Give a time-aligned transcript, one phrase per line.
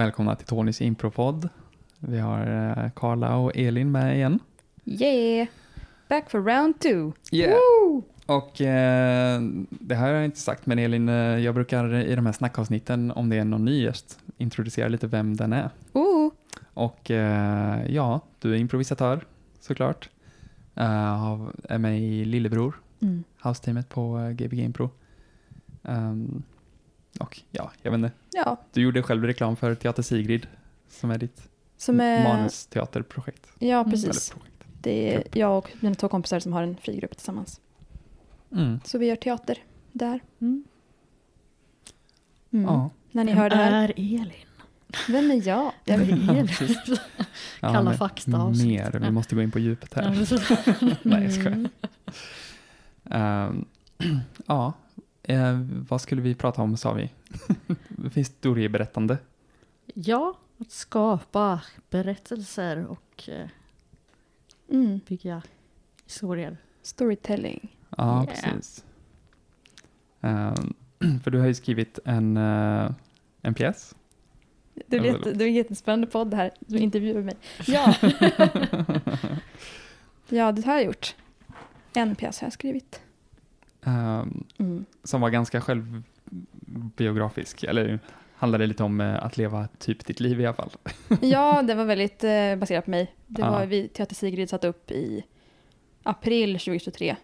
[0.00, 1.48] Välkomna till Tonys impropodd.
[1.98, 2.40] Vi har
[2.78, 4.38] eh, Carla och Elin med igen.
[4.84, 5.48] Yeah!
[6.08, 7.12] Back for round two!
[7.32, 7.54] Yeah.
[7.54, 8.02] Woo!
[8.26, 9.40] Och eh,
[9.70, 13.10] det här har jag inte sagt, men Elin, eh, jag brukar i de här snackavsnitten,
[13.10, 15.70] om det är någon ny gäst, introducera lite vem den är.
[15.92, 16.32] Ooh.
[16.74, 19.26] Och eh, ja, du är improvisatör
[19.60, 20.08] såklart.
[20.80, 23.24] Uh, är med i Lillebror, Mm.
[23.42, 24.90] house-teamet på Gbg Impro.
[25.82, 26.42] Ehm,
[27.18, 28.12] och ja, jag vet inte.
[28.32, 30.46] Ja, Du gjorde själv reklam för Teater Sigrid,
[30.88, 32.24] som är ditt som är...
[32.24, 33.46] manusteaterprojekt.
[33.58, 34.34] Ja, precis.
[34.82, 37.60] Det är jag och mina två kompisar som har en frigrupp tillsammans.
[38.52, 38.80] Mm.
[38.84, 39.58] Så vi gör teater
[39.92, 40.20] där.
[40.40, 40.64] Mm.
[42.52, 42.64] Mm.
[42.66, 42.90] Ja.
[43.12, 43.82] När ni Vem hör det här.
[43.82, 44.32] är Elin?
[45.08, 45.72] Vem är jag?
[45.84, 46.48] Vem är Elin?
[47.60, 48.66] Ja, Kalla men fakta avsnitt.
[48.66, 50.96] Mer, vi måste gå in på djupet Ja, här.
[51.08, 51.68] Nej, jag skojar.
[53.10, 53.64] Ehm,
[54.46, 54.72] ja,
[55.34, 55.58] eh,
[55.88, 57.10] vad skulle vi prata om sa vi?
[58.14, 59.18] Historieberättande.
[59.94, 63.48] ja, att skapa berättelser och eh,
[64.70, 65.00] Mm.
[65.08, 65.42] bygga
[66.04, 66.56] historier.
[66.82, 67.76] Storytelling.
[67.96, 68.26] Ja, Yeah.
[68.26, 68.84] precis.
[70.20, 70.74] Ehm,
[71.24, 72.90] för du har ju skrivit en, eh,
[73.42, 73.94] en pjäs.
[74.86, 76.50] Det är, Ja, jätte, det är en jättespännande podd det här.
[76.60, 77.36] Du intervjuar mig.
[77.66, 77.94] Ja.
[80.28, 81.14] ja, det har jag gjort.
[81.94, 83.00] En pjäs har jag skrivit.
[83.82, 84.84] Ehm, Mm.
[85.04, 87.98] som var ganska självbiografisk, eller
[88.36, 90.70] handlade lite om eh, att leva typ ditt liv i alla fall.
[91.22, 93.14] Ja, det var väldigt eh, baserat på mig.
[93.26, 93.50] Det Ja.
[93.50, 95.24] var vi, Teater Sigrid satt upp i
[96.02, 97.16] april 2023.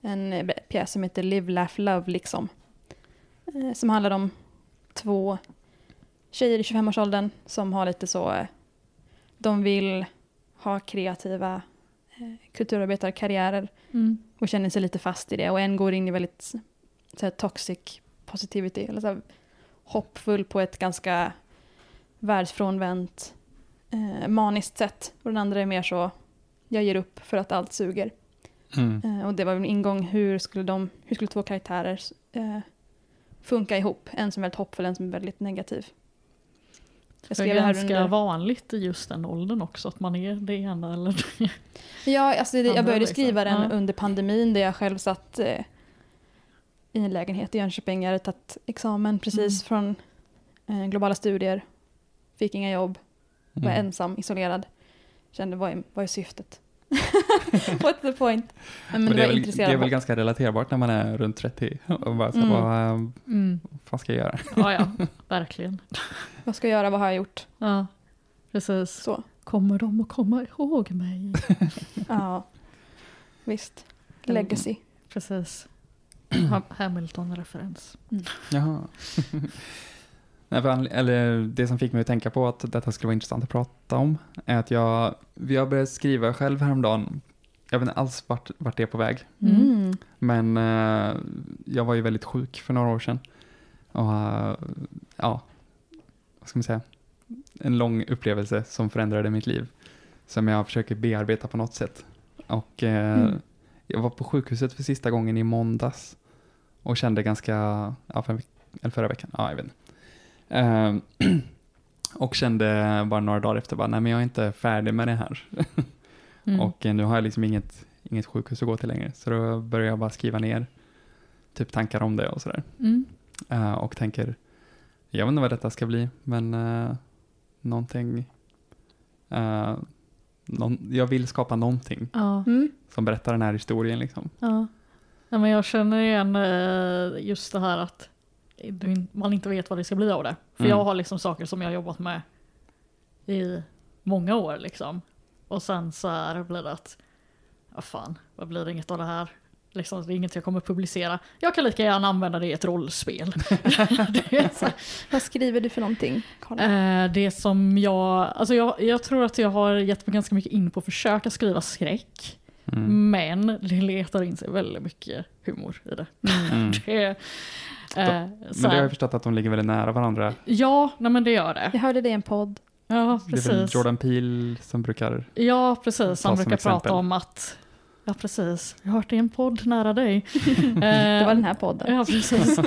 [0.00, 2.48] En eh, pjäs som heter Live, Laugh, Love liksom.
[3.54, 4.30] Eh, som handlar om
[4.94, 5.38] två
[6.30, 8.46] tjejer i 25-årsåldern som har lite så, eh,
[9.38, 10.04] de vill
[10.56, 11.62] ha kreativa
[12.16, 14.18] eh, kulturarbetarkarriärer Mm.
[14.38, 15.50] Och känner sig lite fast i det.
[15.50, 16.54] Och en går in i väldigt
[17.16, 19.20] så här, toxic positivity, eller så här,
[19.84, 21.32] hoppfull på ett ganska
[22.18, 23.34] världsfrånvänt,
[23.90, 25.14] eh, maniskt sätt.
[25.22, 26.10] Och den andra är mer så,
[26.68, 28.10] jag ger upp för att allt suger.
[28.76, 29.02] Mm.
[29.04, 32.00] Eh, och det var min ingång, hur skulle, de, hur skulle två karaktärer
[32.32, 32.58] eh,
[33.42, 34.08] funka ihop?
[34.12, 35.86] En som är väldigt hoppfull, en som är väldigt negativ.
[37.28, 38.08] Jag Det är skrev det här ganska under...
[38.08, 41.50] vanligt i just den åldern också, att man är det ena eller det
[42.10, 43.14] Ja, alltså det, jag började liksom.
[43.14, 43.68] skriva den Ja.
[43.76, 45.60] under pandemin där jag själv satt eh,
[46.92, 48.02] i en lägenhet i Jönköping.
[48.02, 49.94] Jag hade tagit examen precis från
[50.66, 51.64] eh, globala studier.
[52.36, 52.98] Fick inga jobb,
[53.52, 53.86] var Mm.
[53.86, 54.66] ensam, isolerad.
[55.30, 56.60] Kände, vad är, vad är syftet?
[57.80, 58.52] What's the point?
[58.92, 61.36] Men, Men det det, är väl, det är väl ganska relaterbart när man är runt
[61.36, 62.50] 30 och bara så, Mm.
[62.50, 62.90] vad, eh,
[63.26, 63.60] mm.
[63.62, 64.38] vad fan ska jag göra?
[64.56, 65.80] Ja, ja, verkligen.
[66.44, 67.46] vad ska jag göra, vad har jag gjort?
[67.58, 67.86] Ja,
[68.52, 68.90] precis.
[68.90, 71.32] Så, Kommer de att komma ihåg mig?
[72.08, 72.46] ja.
[73.44, 73.84] Visst.
[74.22, 74.74] Legacy.
[75.08, 75.66] Precis.
[76.50, 77.96] Ha- Hamilton-referens.
[78.50, 78.80] Jaha.
[80.48, 83.44] Nej, för, eller det som fick mig att tänka på att detta skulle vara intressant
[83.44, 87.20] att prata om är att jag, jag började skriva själv häromdagen.
[87.70, 89.18] Jag vet inte alls vart, vart det är på väg.
[89.40, 89.96] Mm.
[90.18, 91.16] Men eh,
[91.64, 93.18] jag var ju väldigt sjuk för några år sedan.
[93.92, 94.56] Och eh,
[95.16, 95.40] ja,
[96.40, 96.80] vad ska man säga?
[97.60, 99.66] En lång upplevelse som förändrade mitt liv.
[100.26, 102.04] Som jag försöker bearbeta på något sätt.
[102.46, 103.40] Och eh, Mm.
[103.86, 106.16] jag var på sjukhuset för sista gången i måndags.
[106.82, 107.54] Och kände ganska,
[108.06, 108.40] ja, för
[108.82, 109.76] eller förra veckan, ja jag vet inte.
[110.48, 110.94] Eh,
[112.14, 115.14] och kände bara några dagar efter, bara, nej men jag är inte färdig med det
[115.14, 115.44] här.
[116.48, 116.60] Mm.
[116.60, 119.12] Och eh, nu har jag liksom inget, inget sjukhus att gå till längre.
[119.14, 120.66] Så då börjar jag bara skriva ner
[121.54, 122.62] typ tankar om det och sådär.
[122.78, 123.04] Mm.
[123.48, 124.34] Eh, och tänker,
[125.10, 126.94] jag vet inte vad detta ska bli, men uh,
[127.60, 128.26] någonting,
[129.28, 129.76] eh,
[130.46, 132.70] någon, jag vill skapa någonting Ja, Mm.
[132.94, 134.28] som berättar den här historien liksom.
[134.38, 134.66] ja.
[135.28, 136.34] ja men jag känner igen
[137.26, 138.08] just det här att
[139.12, 140.36] man inte vet vad det ska bli av det.
[140.56, 140.78] För Mm.
[140.78, 142.20] jag har liksom saker som jag har jobbat med
[143.26, 143.62] i
[144.02, 145.00] många år liksom.
[145.48, 146.96] Och sen så här blir det att,
[147.74, 149.28] ja fan, vad blir det inget av det här?
[149.72, 151.18] Liksom, det är inget jag kommer publicera.
[151.40, 153.32] Jag kan lika gärna använda det i ett rollspel.
[155.10, 156.22] Vad skriver du för någonting?
[156.60, 160.52] Eh, det som jag, alltså jag, jag tror att jag har gett mig ganska mycket
[160.52, 162.38] in på att försöka skriva skräck.
[162.72, 163.10] Mm.
[163.10, 166.06] Men det letar in sig väldigt mycket humor i det.
[166.52, 166.72] Mm.
[166.86, 167.14] det eh,
[167.96, 170.34] Men det har jag förstått att de ligger väldigt nära varandra.
[170.44, 171.70] ja, nej men det gör det.
[171.72, 172.60] Jag hörde det i en podd.
[172.88, 173.74] Ja, Det är väl precis.
[173.74, 176.00] Jordan Peele som brukar, Ja, precis.
[176.00, 176.80] Han som brukar exempel.
[176.80, 177.58] prata om att,
[178.04, 180.24] ja precis, jag har hört det i en podd nära dig.
[180.74, 181.94] Det var den här podden.
[181.94, 182.58] Ja, precis.
[182.58, 182.66] eh,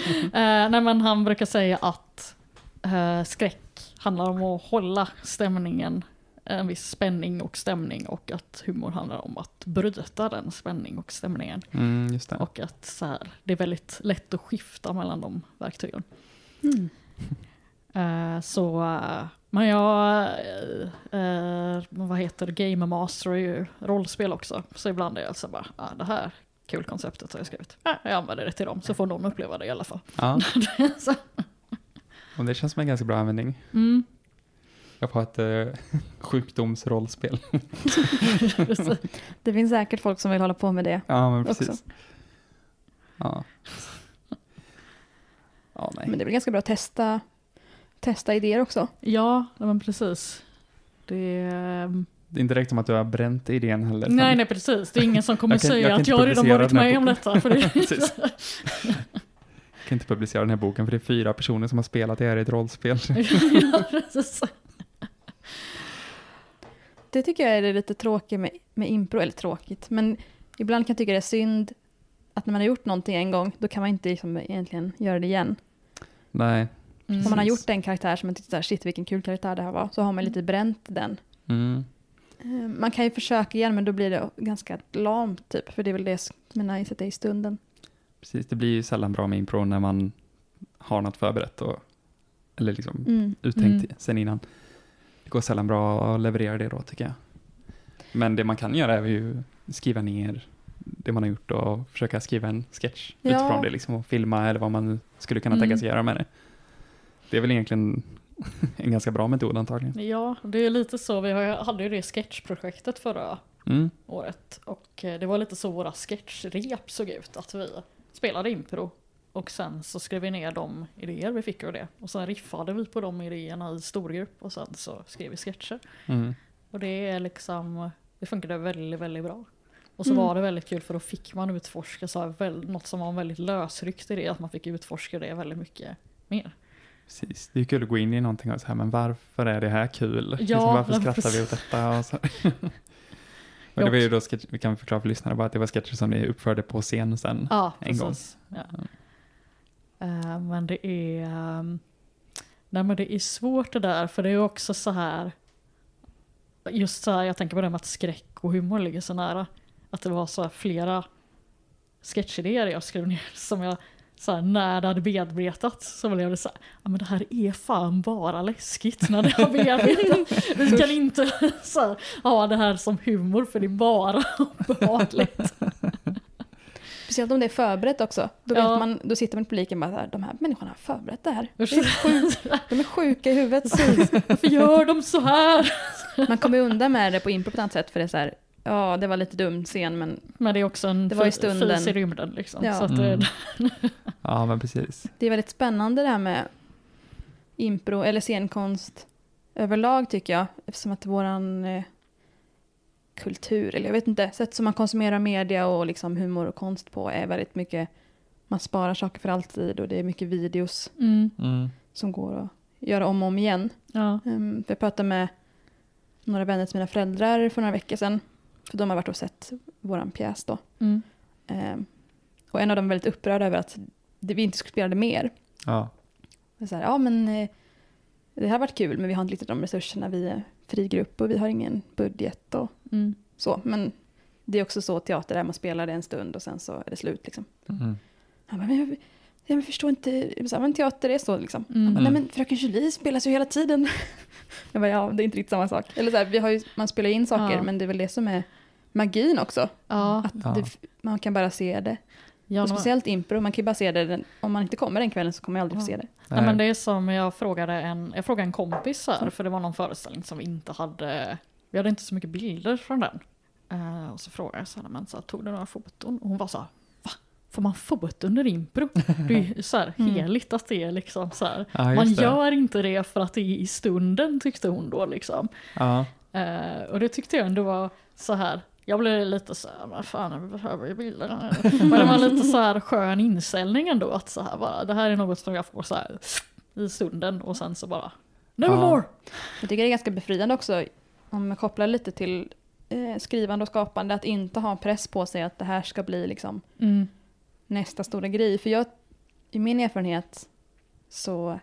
[0.69, 2.35] nej, men han brukar säga att
[2.83, 3.61] eh, skräck
[3.97, 6.03] handlar om att hålla stämningen,
[6.49, 11.11] en viss spänning och stämning och att humor handlar om att bryta den spänning och
[11.11, 11.61] stämningen.
[11.71, 12.35] mm, just det.
[12.35, 16.03] Och att så här, det är väldigt lätt att skifta mellan de verktygen.
[16.63, 16.89] Mm.
[17.93, 20.23] Eh, så, eh, men jag,
[21.11, 24.63] eh, vad heter det, Game Master är ju rollspel också.
[24.75, 26.31] Så ibland är jag så bara, ah, det här
[26.65, 27.77] kul konceptet har jag skrivit.
[27.83, 29.99] Ah, jag använder det till dem så får någon uppleva det i alla fall.
[30.17, 30.39] Ja,
[30.97, 31.13] så,
[32.37, 33.63] och det känns som en ganska bra användning.
[33.73, 34.03] mm,
[34.99, 35.67] Jag får ett eh,
[36.19, 37.39] sjukdomsrollspel.
[39.43, 41.01] Det finns säkert folk som vill hålla på med det.
[41.07, 41.55] Ja, men Också.
[41.65, 41.83] precis.
[43.17, 43.43] Ja.
[45.73, 46.07] Ja, nej.
[46.07, 47.19] Men det är väl ganska bra att testa,
[47.99, 48.87] testa idéer också.
[48.99, 50.43] ja, men precis.
[51.05, 54.09] Det, ehm, Det är inte direkt som att du har bränt idén heller.
[54.09, 54.91] nej, nej precis.
[54.91, 56.57] Det är ingen som kommer Jag kan- säga jag kan att inte jag redan publicera
[56.57, 57.15] varit den här med om boken.
[57.15, 57.41] detta.
[57.41, 58.13] För det, Precis.
[59.73, 62.19] Jag kan inte publicera den här boken för det är fyra personer som har spelat
[62.19, 62.97] det här i ett rollspel.
[63.71, 64.41] ja, precis.
[67.09, 70.17] Det tycker jag är det lite tråkigt med, med impro, eller tråkigt, men
[70.57, 71.71] ibland kan jag tycka det är synd
[72.33, 75.19] att när man har gjort någonting en gång, då kan man inte liksom egentligen göra
[75.19, 75.55] det igen.
[76.31, 76.67] Nej.
[77.07, 77.25] Mm.
[77.25, 79.61] Om man har gjort en karaktär som man tyckte såhär, shit vilken kul karaktär det
[79.61, 81.17] här var, så har man lite bränt den.
[81.47, 81.83] Mm.
[82.39, 82.47] Eh,
[82.79, 85.93] Man kan ju försöka igen, men då blir det ganska lamt typ, för det är
[85.93, 86.35] väl det som
[86.69, 87.57] är nice, att det är i stunden.
[88.19, 90.11] Precis, det blir ju sällan bra med impro när man
[90.77, 91.75] har något förberett och,
[92.55, 93.35] eller liksom Mm.
[93.41, 93.95] uttänkt Mm.
[93.97, 94.39] sen innan.
[95.29, 97.13] Det går sällan bra att leverera det då tycker jag.
[98.11, 99.37] Men det man kan göra är ju
[99.67, 100.47] skriva ner
[100.79, 103.29] det man har gjort och försöka skriva en sketch Ja.
[103.29, 105.61] utifrån det liksom och filma eller vad man skulle kunna Mm.
[105.63, 106.25] tänka sig göra med det.
[107.29, 108.03] Det är väl egentligen
[108.77, 110.07] en ganska bra metod antagligen.
[110.07, 111.21] Ja, det är lite så.
[111.21, 113.89] Vi hade ju det sketchprojektet förra Mm.
[114.07, 114.59] året.
[114.65, 117.37] Och eh, det var lite så våra sketchrep såg ut.
[117.37, 117.67] Att vi
[118.13, 118.91] spelade impro.
[119.39, 121.87] Och sen så skrev vi ner de idéer vi fick ur det.
[121.99, 124.35] Och sen riffade vi på de idéerna i storgrupp.
[124.39, 125.79] Och sen så skrev vi sketcher.
[126.05, 126.35] Mm.
[126.71, 127.89] Och det är liksom,
[128.19, 129.43] det funkade väldigt, väldigt bra.
[129.95, 130.23] Och så Mm.
[130.25, 133.09] var det väldigt kul för då fick man utforska så här, väl, något som var
[133.09, 134.27] en väldigt lösryckt idé.
[134.27, 135.97] Att man fick utforska det väldigt mycket
[136.27, 136.51] mer.
[137.05, 137.49] Precis.
[137.53, 139.69] Det är kul att gå in i någonting och så här, men varför är det
[139.69, 140.29] här kul?
[140.29, 141.97] liksom, Ja, varför men skrattar vi åt detta?
[141.99, 142.17] Och så.
[143.73, 145.67] och det var ju då sketch, vi kan förklara för lyssnarna bara att det var
[145.67, 147.47] sketcher som ni uppförde på scen sen.
[147.49, 148.07] Ja, En gång.
[148.07, 148.37] precis.
[148.49, 148.57] Ja.
[149.99, 151.23] Eh, men det är...
[151.23, 151.79] ehm,
[152.69, 155.31] nej men det är svårt det där för det är också så här...
[156.69, 159.47] Just så här, jag tänker på det med att skräck och humor ligger så nära.
[159.89, 161.03] Att det var så här flera
[162.01, 163.77] sketchidéer jag skrev ner som jag
[164.19, 167.23] så här, när det hade bearbetat så blev det så här, ja men det här
[167.29, 170.43] är fan bara läskigt när det har bearbetat.
[170.71, 175.53] Vi kan inte så här, ha det här som humor för det är bara obehagligt.
[177.09, 178.29] Speciellt om det är förberett också.
[178.43, 178.69] Då, Ja.
[178.69, 180.95] vet man, då sitter man i publiken och bara så här, de här människorna har
[180.95, 181.47] förberett det här.
[181.57, 182.39] Det är Precis.
[182.69, 183.63] De är sjuka i huvudet.
[184.27, 185.73] Varför gör de så här?
[186.27, 188.17] Man kommer undan med det på impro på ett annat sätt för det är så
[188.17, 188.33] här,
[188.63, 191.31] ja det var lite dum scen men Men det är också en Det var i
[191.31, 191.77] stunden.
[191.77, 192.65] fis i rymden liksom.
[192.65, 192.73] Ja.
[192.73, 193.19] Så att Mm.
[194.21, 195.05] Ja, men precis.
[195.17, 196.45] det är väldigt spännande det här med
[197.55, 199.07] impro eller scenkonst
[199.55, 200.45] överlag tycker jag.
[200.65, 201.83] Eftersom att våran eh,
[203.19, 206.91] kultur, eller jag vet inte, sätt som man konsumerar media och liksom humor och konst
[206.91, 207.89] på är väldigt mycket,
[208.47, 211.69] man sparar saker för alltid och det är mycket videos mm, Mm.
[211.93, 212.49] som går att
[212.79, 213.69] göra om och om igen.
[213.93, 214.19] ja.
[214.25, 215.27] Um, jag pratade med
[216.23, 218.19] några vänner till mina föräldrar för några veckor sedan.
[218.71, 219.51] För de har varit och sett
[219.81, 220.57] våran pjäs då.
[220.79, 221.01] Mm.
[221.47, 221.85] Ehm,
[222.51, 223.77] och en av dem var väldigt upprörd över att
[224.19, 225.29] vi inte skulle spela det mer.
[225.65, 225.89] Ja.
[226.57, 227.49] Det är Så här, ja men eh,
[228.33, 230.09] det här har varit kul men vi har inte riktigt de resurserna.
[230.09, 233.15] Vi är fri grupp och vi har ingen budget och Mm.
[233.37, 233.61] så.
[233.63, 233.91] Men
[234.45, 236.89] det är också så teater är, man spelar det en stund och sen så är
[236.89, 237.45] det slut liksom.
[237.69, 237.97] Mm.
[238.47, 238.89] Han bara, men jag,
[239.45, 241.65] jag, jag förstår inte, men teater är så liksom.
[241.69, 241.85] Mm.
[241.85, 242.21] Han bara, nej Mm.
[242.23, 243.87] men Fröken Julie spelas ju hela tiden.
[244.71, 245.85] jag bara, ja det är inte riktigt samma sak.
[245.97, 247.63] Eller så här, vi har ju, man spelar in saker Ja.
[247.63, 248.43] men det är väl det som är
[248.91, 249.69] magin också.
[249.87, 250.53] Ja, Att Ja.
[250.53, 251.97] det, man kan bara se det.
[252.51, 255.09] Ja, speciellt impro, man kan ju bara se det, den, om man inte kommer den
[255.09, 256.07] kvällen så kommer jag aldrig få se det.
[256.27, 259.19] Nej, men det är som jag frågade en, jag frågade en kompis Mm.
[259.21, 261.37] här, för det var någon föreställning som vi inte hade,
[261.71, 263.19] vi hade inte så mycket bilder från den.
[263.69, 266.17] Eh, och så frågade jag så här, men så här, tog du några foton?
[266.17, 266.67] Och hon var så här,
[267.03, 267.11] va?
[267.51, 268.89] Får man foto under impro?
[269.27, 270.13] Det är ju så här Mm.
[270.13, 271.65] heligt att det är liksom så här.
[271.71, 272.21] Ja, Man det.
[272.21, 275.47] gör inte det för att det är i stunden tyckte hon då liksom.
[275.75, 276.05] Ja.
[276.31, 278.61] Eh, och det tyckte jag ändå var så här.
[278.89, 281.57] Jag blev lite så här, vad fan, vi behöver ju bilder.
[281.63, 284.09] Men det var lite så här skön inställning ändå.
[284.11, 286.19] Att så här bara, det här är något som jag får så här
[286.73, 288.11] i stunden och sen så bara,
[288.55, 289.03] nevermore.
[289.61, 290.85] Jag tycker det är ganska befriande också,
[291.29, 292.53] om jag kopplar lite till
[292.89, 296.27] eh, skrivande och skapande, att inte ha press på sig att det här ska bli
[296.27, 297.07] liksom Mm.
[297.67, 298.57] nästa stora grej.
[298.57, 298.85] För jag,
[299.51, 300.49] i min erfarenhet
[301.09, 301.59] så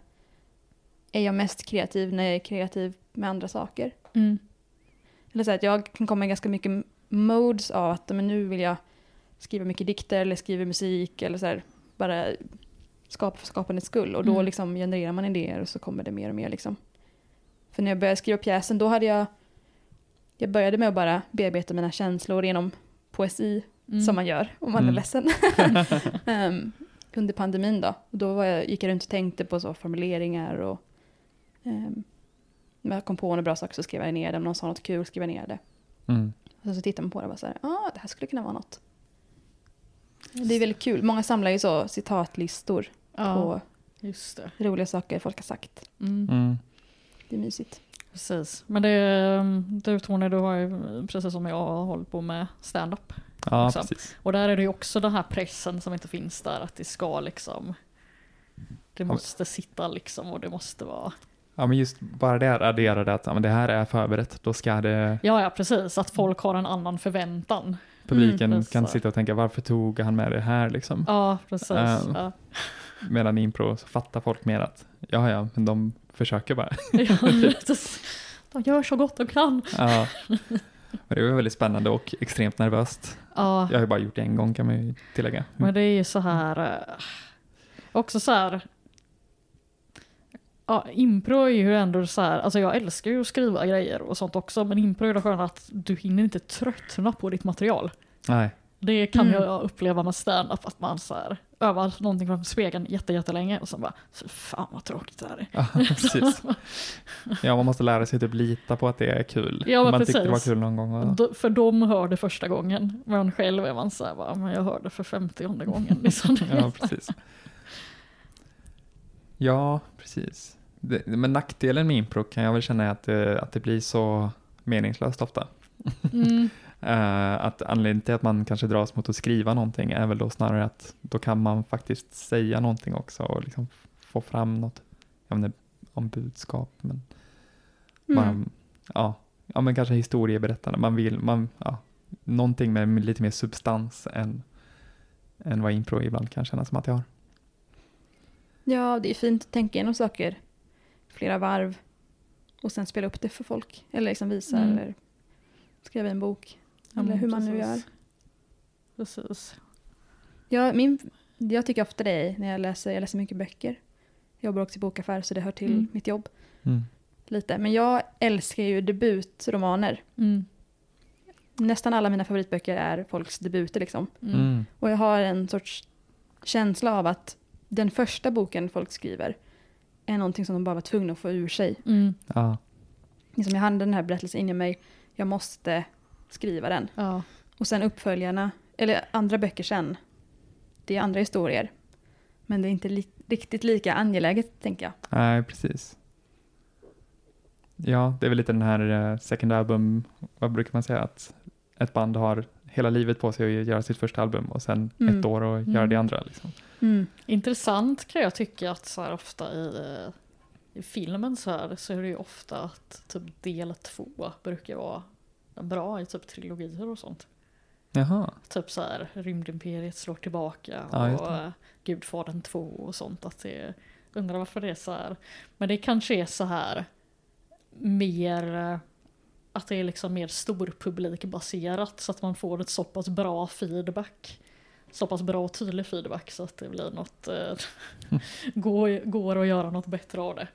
[1.13, 3.95] är jag mest kreativ när jag är kreativ med andra saker.
[4.15, 4.39] Mm.
[5.33, 8.61] Eller så att jag kan komma i ganska mycket modes av att men nu vill
[8.61, 8.77] jag
[9.39, 11.63] skriva mycket dikter eller skriva musik eller så här,
[11.97, 12.27] bara
[13.09, 14.45] skapa för skapandets skull och då Mm.
[14.45, 16.77] liksom genererar man idéer och så kommer det mer och mer liksom.
[17.71, 19.27] För när jag började skriva pjäsen då hade jag,
[20.39, 22.71] jag började med att bara bearbeta mina känslor genom
[23.11, 24.01] poesi Mm.
[24.03, 24.89] som man gör om man Mm.
[24.93, 25.29] är ledsen.
[26.27, 26.73] Ehm,
[27.17, 27.89] under pandemin då.
[28.11, 30.81] Och då var jag, gick jag runt och tänkte på så formuleringar och
[31.63, 32.03] um,
[32.83, 34.39] när jag kom på några bra saker så skrev jag ner det.
[34.39, 35.59] Om någon sa något kul skrev jag ner det.
[36.07, 36.33] Mm.
[36.63, 38.43] Och så tittar man på det och bara så här, ah, det här skulle kunna
[38.43, 38.81] vara något.
[40.33, 41.03] Det är väldigt kul.
[41.03, 42.87] Många samlar ju så citatlistor
[43.17, 43.61] Ja, på
[44.07, 44.51] just det.
[44.65, 45.91] roliga saker folk har sagt.
[46.01, 46.29] Mm.
[46.31, 46.57] Mm.
[47.29, 47.81] Det är mysigt.
[48.13, 48.65] Precis.
[48.67, 49.43] Men det,
[49.85, 53.13] du Tony, du har ju precis som jag har hållit på med stand-up.
[53.51, 53.87] Ja, Liksom.
[53.87, 54.17] precis.
[54.23, 56.85] Och där är det ju också den här pressen som inte finns där, att det
[56.85, 57.75] ska liksom,
[58.95, 61.13] det måste sitta liksom och det måste vara,
[61.59, 64.39] Ja, men just bara det adderade att ja, men det här är förberett.
[64.43, 67.77] Då ska det, ja ja precis, att folk har en annan förväntan.
[68.07, 71.05] publiken Mm, kan sitta och tänka varför tog han med det här liksom.
[71.09, 71.71] Ja precis.
[71.71, 72.15] Ehm.
[72.15, 72.33] Ja.
[73.11, 76.69] Medan i impro så fattar folk mer att ja, ja, men de försöker bara.
[76.93, 77.17] Ja.
[78.53, 79.63] De gör så gott de kan.
[79.79, 80.07] Ja.
[81.09, 83.19] Men det var väldigt spännande och extremt nervöst.
[83.37, 85.45] Ja, Jag har ju bara gjort det en gång kan man ju tillägga.
[85.57, 86.95] men det är ju så här, eh,
[87.93, 88.61] också så här,
[90.67, 94.17] ja, impro är ju ändå så här, alltså jag älskar ju att skriva grejer och
[94.17, 97.91] sånt också, men impro är det sköna att du hinner inte tröttna på ditt material.
[98.29, 99.43] Nej, Det kan Mm.
[99.43, 103.69] jag uppleva med stand-up, att man så här, övar någonting framför spegeln jätte, jättelänge och
[103.69, 105.47] sen bara, "Fy fan vad tråkigt det här är.
[105.53, 106.43] ja, precis.
[107.43, 109.65] Ja, man måste lära sig typ lita på att det är kul.
[109.67, 110.49] Ja, men man tyckte det var precis.
[110.49, 110.93] kul någon gång.
[110.95, 114.35] Och, Då- För de hör det första gången, men själv är man så här, bara,
[114.35, 115.99] men jag hör det för femtionde gången.
[116.03, 116.37] Liksom.
[116.53, 117.09] ja, precis.
[119.37, 120.57] Ja, precis.
[120.81, 123.81] Det, men nackdelen med impro kan jag väl känna är att det, att det blir
[123.81, 124.31] så
[124.65, 125.49] meningslöst ofta.
[126.13, 126.49] Mm.
[126.81, 130.31] Eh, att anledningen till att man kanske dras mot att skriva någonting är väl då
[130.31, 133.67] snarare att då kan man faktiskt säga någonting också och liksom
[134.01, 134.83] få fram något,
[135.29, 135.59] jag vet inte
[135.93, 137.03] om budskap, men
[138.09, 138.25] Mm.
[138.25, 138.51] man,
[138.95, 139.15] ja,
[139.47, 140.79] ja, men kanske historieberättande.
[140.79, 141.79] Man vill, man, ja,
[142.25, 144.43] någonting med lite mer substans än,
[145.39, 147.03] än vad impro ibland kan kännas som att jag har.
[148.69, 150.39] Ja, det är fint att tänka igenom saker
[151.09, 151.79] flera varv
[152.63, 153.85] och sen spela upp det för folk.
[153.93, 154.79] Eller liksom visa Mm.
[154.79, 154.95] eller
[155.83, 156.59] skriva en bok.
[156.93, 157.75] Ja, eller hur man nu gör.
[158.97, 159.15] precis.
[159.17, 159.57] Precis.
[160.49, 160.99] Ja, min,
[161.39, 163.81] jag tycker ofta det är när jag läser, jag läser mycket böcker.
[164.41, 165.89] Jag jobbar också i bokaffär så det hör till Mm.
[165.93, 166.29] mitt jobb
[166.63, 166.83] Mm.
[167.27, 167.59] lite.
[167.59, 170.03] Men jag älskar ju debutromaner.
[170.17, 170.45] Mm.
[171.55, 174.07] Nästan alla mina favoritböcker är folks debuter liksom.
[174.23, 174.67] Mm.
[174.81, 175.89] Och jag har en sorts
[176.45, 177.37] känsla av att
[177.77, 179.37] den första boken folk skriver
[180.07, 181.77] är någonting som de bara var tvungna att få ur sig.
[181.87, 182.15] Mm.
[182.35, 182.57] Ja,
[183.35, 184.81] Liksom jag hade den här berättelsen in i mig,
[185.15, 185.85] jag måste
[186.29, 186.89] skriva den.
[186.95, 187.23] Ja.
[187.59, 189.97] Och sen uppföljarna, eller andra böcker sen,
[190.85, 191.71] det är andra historier.
[192.47, 194.93] Men det är inte li- riktigt lika angeläget, tänker jag.
[195.11, 195.97] nej precis.
[197.77, 200.05] Ja, det är väl lite den här eh, second album,
[200.39, 201.35] vad brukar man säga, att
[201.79, 205.19] ett band har hela livet på sig att göra sitt första album och sen Mm.
[205.19, 205.89] ett år och göra Mm.
[205.89, 206.21] det andra.
[206.27, 206.51] Liksom.
[207.27, 210.11] Intressant kan jag tycka att så här ofta i,
[210.75, 215.03] i filmen så här så är det ju ofta att typ del två brukar vara
[215.55, 217.27] bra i typ trilogier och sånt.
[217.93, 221.53] Jaha, Typ så här Rymdimperiet slår tillbaka Ja, och
[221.85, 223.25] Gudfadern 2 och sånt.
[223.25, 223.75] Att det,
[224.13, 225.17] undrar varför det är så här.
[225.57, 226.85] Men det kanske är så här
[227.79, 228.81] mer
[229.53, 234.41] att det är liksom mer storpublikbaserat så att man får ett så pass bra feedback.
[234.93, 237.55] Så pass bra och tydlig feedback så att det blir något, eh,
[238.55, 240.49] går, går att göra något bättre av det.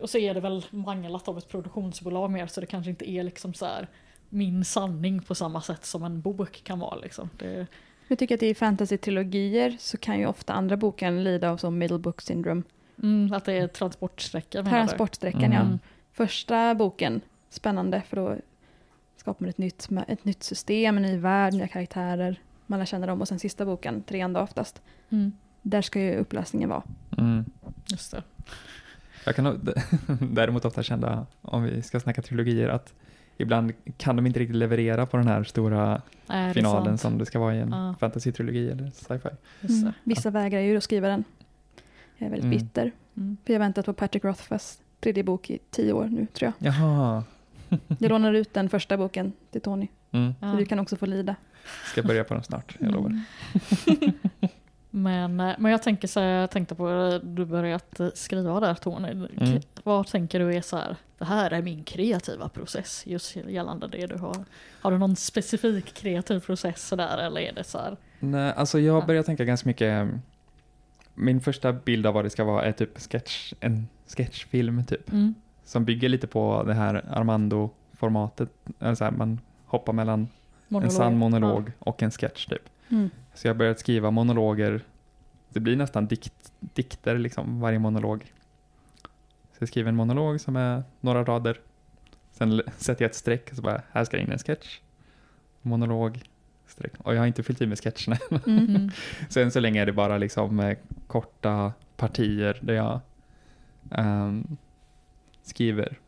[0.00, 3.22] Och, så är det väl manglat av ett produktionsbolag mer så det kanske inte är
[3.22, 3.88] liksom så här
[4.28, 6.96] min sanning på samma sätt som en bok kan vara.
[6.96, 7.30] Liksom.
[7.38, 7.66] Det,
[8.08, 11.98] Jag tycker att i fantasy-trilogier så kan ju ofta andra boken lida av som middle
[11.98, 12.62] book syndrome.
[13.02, 13.68] mm, att det är?
[14.70, 15.60] Transportsträckan, ja.
[15.60, 15.78] Mm.
[16.12, 17.20] Första boken,
[17.50, 18.36] spännande för då
[19.16, 22.40] skapar man ett nytt, ett nytt system, en ny värld, nya karaktärer.
[22.70, 24.82] Man lär känna dem och sen sista boken, trean då oftast.
[25.10, 25.32] Mm,
[25.62, 26.82] Där ska ju upplösningen vara.
[27.18, 27.44] mm.
[27.86, 28.22] just det.
[29.26, 29.56] Jag kan nog
[30.32, 32.94] däremot ofta känna, om vi ska snacka trilogier, att
[33.36, 37.00] ibland kan de inte riktigt leverera på den här stora Nej, är finalen sant.
[37.00, 37.94] som det ska vara i en Ja.
[38.00, 39.28] fantasy-trilogi eller sci-fi.
[39.68, 39.92] Mm.
[40.04, 41.24] Vissa vägrar ju att skriva den.
[42.16, 42.58] Jag är väldigt Mm.
[42.58, 42.92] bitter.
[43.16, 43.36] Mm.
[43.44, 46.72] För jag har väntat på Patrick Rothfuss tredje bok i tio år nu tror jag.
[46.72, 47.24] Jaha.
[47.98, 49.88] Jag lånar ut den första boken till Tony.
[50.12, 50.34] Mm.
[50.40, 51.36] Så du kan också få lida.
[51.92, 53.08] Ska börja på den snart, jag lovar.
[53.10, 54.12] Mm.
[54.90, 58.74] men, eh, men jag tänker så här, jag tänkte på du börjat eh, skriva där
[58.74, 59.08] Tony.
[59.10, 59.60] Mm.
[59.82, 64.06] Vad tänker du är så här, det här är min kreativa process just gällande det
[64.06, 64.44] du har.
[64.80, 67.96] Har du någon specifik kreativ process sådär eller är det så här?
[68.20, 69.06] Nej, alltså jag Ja.
[69.06, 70.08] börjar tänka ganska mycket,
[71.14, 75.12] min första bild av vad det ska vara är typ sketch, en sketchfilm typ.
[75.12, 75.34] Mm.
[75.64, 78.48] Som bygger lite på det här Armando-formatet.
[78.80, 80.28] Eller så här, man hoppar mellan
[80.68, 82.62] en sann monolog och en sketch typ.
[82.88, 83.10] Mm.
[83.34, 84.84] Så jag börjat skriva monologer.
[85.48, 88.32] Det blir nästan dikt, dikter liksom, varje monolog.
[89.52, 91.60] Så jag skriver en monolog som är några rader.
[92.32, 94.80] Sen sätter jag ett streck och så bara, här ska in en sketch.
[95.62, 96.22] Monolog,
[96.66, 96.92] streck.
[96.98, 98.18] Och jag har inte fyllt i med sketcherna.
[98.46, 98.90] Mm.
[99.28, 103.00] Sen så länge är det bara liksom eh, korta partier där jag
[103.90, 104.56] ehm,
[105.42, 105.98] skriver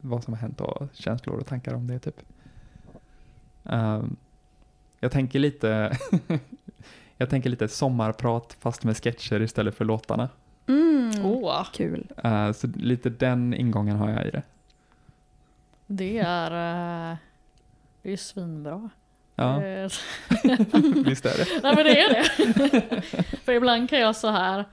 [0.00, 2.20] vad som har hänt och känslor och tankar om det typ.
[3.68, 4.16] Ehm,
[5.00, 5.98] jag tänker lite
[7.16, 10.28] jag tänker lite sommarprat fast med sketcher istället för låtarna.
[10.66, 11.24] Mm.
[11.24, 12.06] Åh, Kul.
[12.24, 14.42] Eh, så lite den ingången har jag i det.
[15.86, 16.50] det är,
[17.12, 17.16] eh,
[18.02, 18.90] det är svinbra.
[19.34, 19.58] Ja,
[21.04, 21.62] visst är det.
[21.62, 23.02] Nej men det är det.
[23.44, 24.64] För ibland kan jag så här,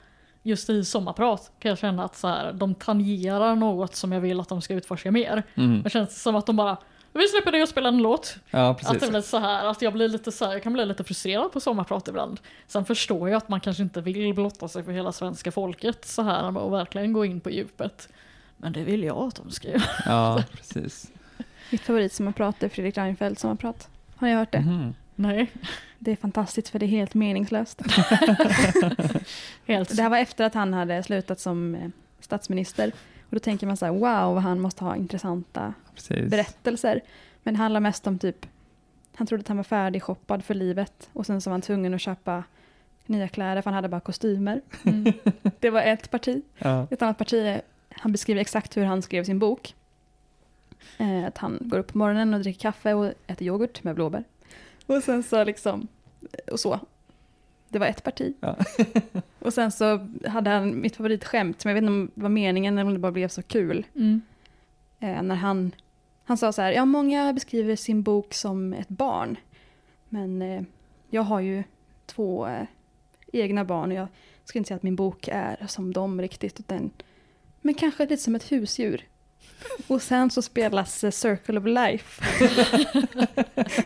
[0.43, 4.39] just i sommarprat, kan jag känna att så här, de tangerar något som jag vill
[4.39, 5.43] att de ska utforska mer.
[5.55, 5.83] Mm.
[5.83, 6.77] Det känns som att de bara,
[7.19, 8.35] vi släpper det och spelar en låt.
[8.51, 9.09] Ja, Att det precis.
[9.09, 11.59] blir så här, att jag blir lite så här, jag kan bli lite frustrerad på
[11.59, 12.39] sommarprat ibland.
[12.67, 16.21] Sen förstår jag att man kanske inte vill blotta sig för hela svenska folket så
[16.21, 18.09] här och verkligen gå in på djupet.
[18.57, 19.81] Men det vill jag att de ska göra.
[20.05, 21.11] Ja, precis.
[21.71, 23.89] Mitt favorit som har pratat är Fredrik Reinfeldt som har pratat.
[24.15, 24.59] Har ni hört det?
[24.61, 24.95] Mhm.
[25.15, 25.51] Nej,
[25.99, 27.81] Det är fantastiskt för det är helt meningslöst.
[29.67, 29.95] helt.
[29.95, 32.91] Det här var efter att han hade slutat som eh, statsminister.
[33.29, 36.29] Och då tänker man så här, wow, han måste ha intressanta precis.
[36.29, 37.01] berättelser.
[37.43, 38.45] Men det handlar mest om typ,
[39.15, 42.01] han trodde att han var färdigshoppad för livet och sen så var han tvungen att
[42.01, 42.43] köpa
[43.05, 44.61] nya kläder för han hade bara kostymer.
[44.83, 45.13] Mm.
[45.59, 46.41] Det var ett parti.
[46.57, 46.87] Ja.
[46.91, 49.75] Ett annat parti, han beskriver exakt hur han skrev sin bok.
[50.97, 54.23] Eh, att han går upp på morgonen och dricker kaffe och äter yoghurt med blåbär.
[54.85, 55.87] Och sen så liksom,
[56.51, 56.79] och så.
[57.75, 58.33] Det var ett parti.
[58.39, 58.55] Ja.
[59.39, 62.77] och sen så hade han mitt favoritskämt, som jag vet inte om det var meningen
[62.77, 63.85] eller om det bara blev så kul.
[63.95, 64.21] Mm.
[64.99, 65.71] Eh, när han,
[66.23, 69.37] han sa så här, ja många beskriver sin bok som ett barn.
[70.09, 70.61] Men eh,
[71.09, 71.63] jag har ju
[72.05, 72.67] två eh,
[73.33, 74.07] egna barn och jag
[74.43, 76.59] skulle inte säga att min bok är som dem riktigt.
[76.59, 76.91] Utan,
[77.61, 79.05] men kanske lite som ett husdjur.
[79.87, 82.23] Och sen så spelas eh, Circle of Life.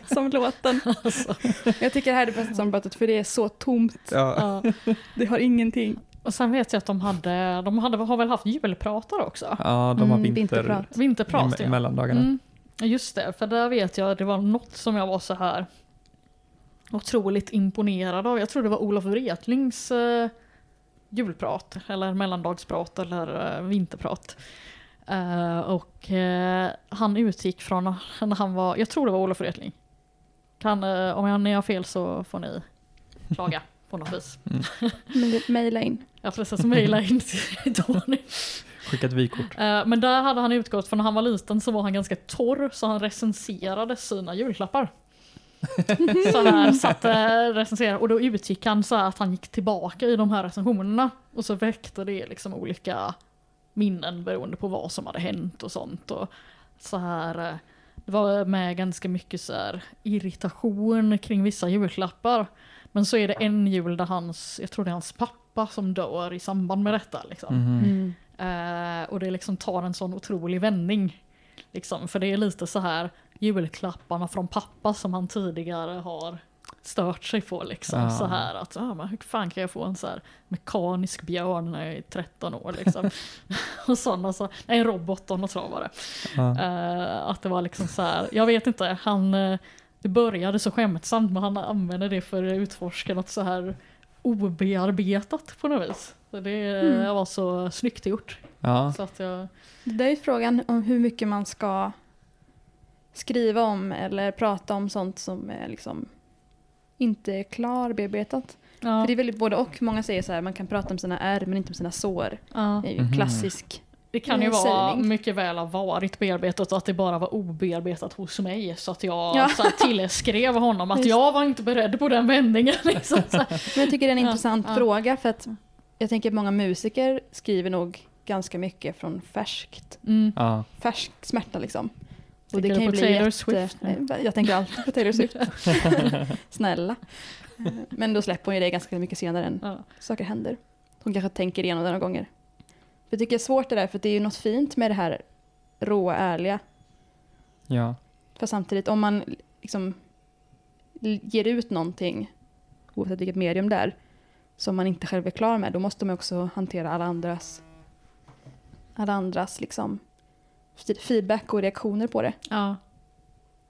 [0.14, 0.80] som låten.
[1.04, 1.34] Alltså,
[1.80, 4.10] Jag tycker det här är det bästa sommarpratet för det är så tomt.
[4.10, 4.62] Ja.
[4.64, 4.92] ja.
[5.14, 5.98] Det har ingenting.
[6.22, 9.56] Och sen vet jag att de hade, de hade, har väl haft julpratar också?
[9.58, 10.96] ja, de har Mm, vinter, vinterprat.
[10.96, 11.68] Vinterprat i, ja.
[11.68, 12.20] mellandagarna.
[12.20, 12.38] Mm,
[12.82, 15.66] just det, för där vet jag att det var något som jag var så här
[16.90, 18.38] otroligt imponerad av.
[18.38, 20.28] Jag tror det var Olof Wretlings eh,
[21.08, 24.36] julprat, eller mellandagsprat, eller eh, vinterprat.
[25.10, 27.84] Eh, och eh, han utgick från
[28.20, 29.72] när han var, jag tror det var Olof Wretling.
[30.58, 32.62] Kan, eh, om jag, när jag har fel så får ni
[33.34, 34.38] klaga på något vis.
[35.48, 36.04] Mejla in.
[36.20, 38.18] Jag får precis mejla in till Tony.
[38.86, 39.56] Skicka ett vykort.
[39.58, 42.70] Men där hade han utgått från när han var liten så var han ganska torr
[42.72, 44.92] så han recenserade sina julklappar.
[46.32, 47.04] så här satt
[47.56, 51.10] recenserade och då utgick han så här att han gick tillbaka i de här recensionerna
[51.34, 53.14] och så väckte det liksom olika
[53.80, 56.10] minnen beroende på vad som hade hänt och sånt.
[56.10, 56.28] Och
[56.78, 57.56] så här, eh,
[57.94, 62.46] det var med ganska mycket så här irritation kring vissa julklappar.
[62.92, 65.94] Men så är det en jul där hans, jag tror det är hans pappa som
[65.94, 67.22] dör i samband med detta.
[67.30, 67.54] Liksom.
[67.54, 67.84] Mhm.
[67.84, 68.14] Mm.
[68.38, 71.24] Eh, och det liksom tar en sån otrolig vändning.
[71.72, 76.38] Liksom, för det är lite så här julklapparna från pappa som han tidigare har
[76.82, 77.62] stört sig på.
[77.62, 78.00] Liksom.
[78.00, 78.10] Ah.
[78.10, 81.70] Så här att, ah, men hur fan kan jag få en så här mekanisk björn
[81.72, 82.74] när jag är 13 år?
[82.84, 83.10] Liksom.
[83.88, 85.90] och sådana, så, nej en robot och något så var det.
[86.36, 86.60] Ja.
[86.60, 89.58] Eh, att det var liksom så här, jag vet inte, han, eh,
[90.02, 93.76] det började så skämtsamt men han använde det för att utforska något så här
[94.22, 96.14] obearbetat på något vis.
[96.30, 97.14] Så det Mm.
[97.14, 98.38] var så snyggt gjort.
[98.60, 98.92] ja.
[98.96, 99.48] Så att jag,
[99.84, 101.92] Det där är frågan om hur mycket man ska
[103.12, 106.06] skriva om eller prata om sånt som är liksom
[107.00, 108.56] inte klarbearbetat.
[108.80, 109.82] ja, För det är väldigt både och.
[109.82, 112.38] Många säger så här, man kan prata om sina ärr men inte om sina sår.
[112.54, 112.80] ja.
[112.84, 113.12] Det är ju Mhm.
[113.12, 113.82] klassisk.
[114.12, 115.08] Det kan ju vara sägning.
[115.08, 118.74] mycket väl ha varit bearbetat och att det bara var obearbetat hos mig.
[118.76, 119.48] Så att jag Ja.
[119.56, 121.10] så här, tillskrev honom att Just.
[121.10, 122.74] jag var inte beredd på den vändningen.
[122.84, 123.22] Liksom.
[123.30, 124.74] Men jag tycker det är en Ja, intressant ja.
[124.74, 125.46] fråga för att
[125.98, 130.32] jag tänker att många musiker skriver nog ganska mycket från färskt, Mm.
[130.36, 130.64] Ja.
[130.80, 131.90] färsk smärta liksom.
[132.52, 133.30] Och det du kan ju bli Taylor jätte...
[133.32, 134.06] Swift nu?
[134.10, 135.36] Nej, Jag tänker alltid på Taylor Swift.
[136.50, 136.96] Snälla.
[137.90, 139.78] Men då släpper hon ju det ganska mycket senare än Ja.
[139.98, 140.56] saker händer.
[141.02, 142.26] Hon kanske tänker igenom det några gånger.
[143.10, 144.94] Jag tycker det är svårt det där, för det är ju något fint med det
[144.94, 145.22] här
[145.80, 146.58] råa, ärliga.
[147.66, 147.94] ja.
[148.34, 149.24] För samtidigt, om man
[149.60, 149.94] liksom
[151.22, 152.32] ger ut någonting,
[152.94, 153.96] oavsett vilket medium det är,
[154.56, 157.62] som man inte själv är klar med, då måste man också hantera alla andras,
[158.94, 159.98] alla andras liksom,
[161.02, 162.32] feedback och reaktioner på det.
[162.50, 162.76] Ja.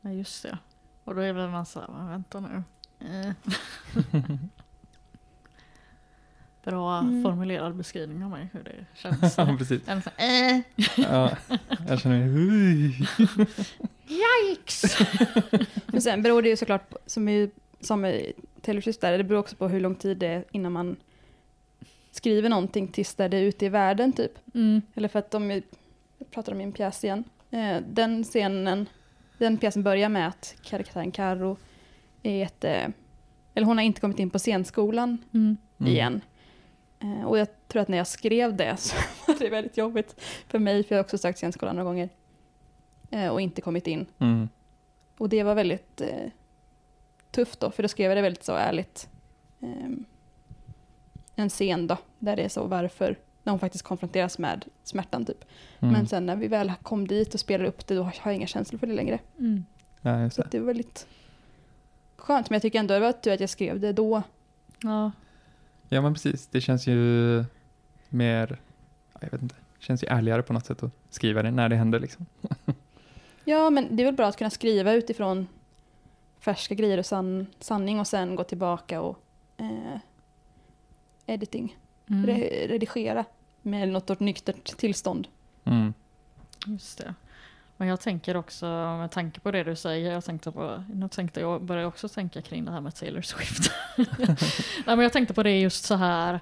[0.00, 0.58] ja, just det.
[1.04, 2.62] Och då är väl man såhär, vänta nu.
[3.00, 3.32] Eh.
[6.64, 7.22] Bra Mm.
[7.22, 9.38] formulerad beskrivning av mig, hur det känns.
[9.38, 9.88] ja, precis.
[9.88, 10.60] En sån, eh,
[10.96, 11.30] Ja,
[11.88, 13.08] jag känner mig...
[14.50, 14.98] Yikes!
[15.86, 19.24] Men sen beror det ju såklart, på, som, är, som är Taylor Swift där, det
[19.24, 20.96] beror också på hur lång tid det är innan man
[22.10, 24.32] skriver någonting tills det är ute i världen typ.
[24.54, 24.82] Mm.
[24.94, 25.62] Eller för att de, är- jag
[26.30, 27.24] pratar om min pjäs igen.
[27.50, 28.88] Eh, den scenen,
[29.38, 31.56] den pjäsen börjar med att karaktären Karo
[32.22, 32.88] är ett, eh,
[33.54, 35.56] eller hon har inte kommit in på scenskolan Mm.
[35.78, 35.92] Mm.
[35.92, 36.20] igen.
[37.00, 40.58] Eh, och jag tror att när jag skrev det så var det väldigt jobbigt för
[40.58, 42.08] mig, för jag har också sökt scenskolan några gånger.
[43.10, 44.06] Eh, och inte kommit in.
[44.18, 44.48] Mm.
[45.18, 46.30] Och det var väldigt eh,
[47.30, 49.08] tufft då, för då skrev jag det väldigt så ärligt.
[49.60, 50.04] Ehm,
[51.36, 55.44] en scen då, där det är så varför, när hon faktiskt konfronteras med smärtan typ.
[55.80, 55.92] Mm.
[55.92, 58.46] Men sen när vi väl kom dit och spelade upp det, då har jag inga
[58.46, 59.18] känslor för det längre.
[59.38, 59.64] Mm.
[60.00, 60.48] Ja, just Så det.
[60.50, 61.06] det var väldigt
[62.16, 64.22] skönt, men jag tycker ändå det var tur att jag skrev det då.
[64.82, 65.12] Ja.
[65.88, 66.46] ja, men precis.
[66.46, 67.44] Det känns ju
[68.08, 68.58] mer...
[69.12, 69.54] ja, Jag vet inte.
[69.78, 72.26] Känns ju ärligare på något sätt att skriva det när det händer liksom.
[73.44, 75.46] Ja, men det är väl bra att kunna skriva utifrån
[76.40, 79.18] färska grejer och san, sanning och sen gå tillbaka och
[79.56, 79.98] eh,
[81.26, 81.76] editing,
[82.10, 82.26] Mm.
[82.26, 83.24] re, redigera
[83.62, 85.28] med något nyktert tillstånd.
[85.64, 85.94] Mm.
[86.66, 87.14] Just det.
[87.76, 88.66] Men jag tänker också,
[88.98, 92.42] med tanke på det du säger, jag tänkte på, nu tänkte jag började också tänka
[92.42, 93.72] kring det här med Taylor Swift.
[94.86, 96.40] Nej, men jag tänkte på det just så här